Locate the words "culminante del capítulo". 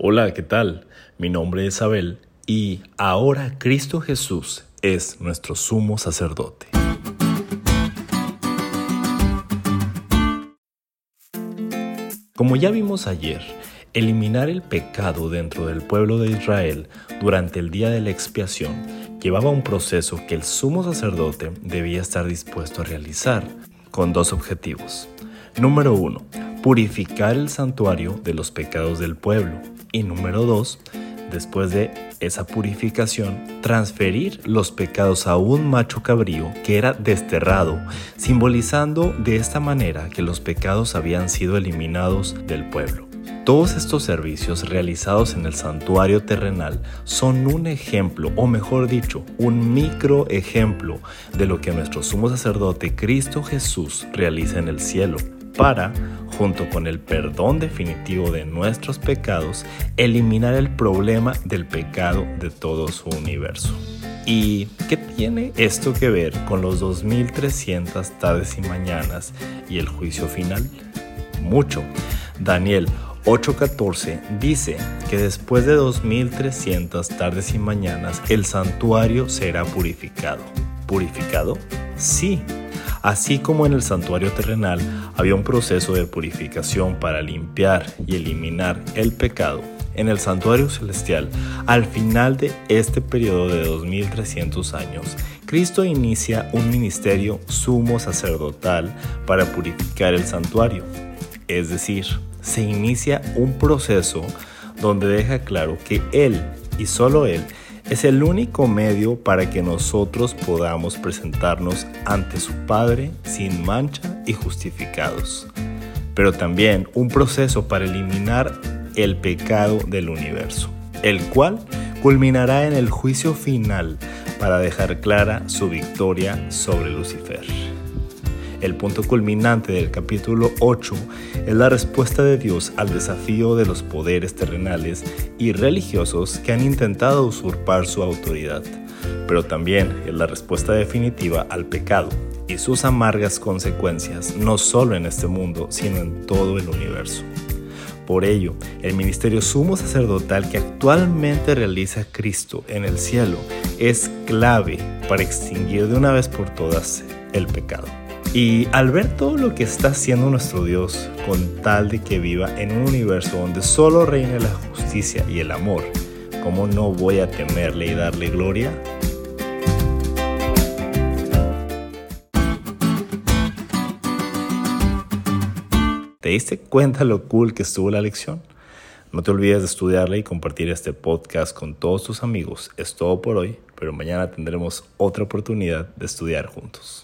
129.04-130.50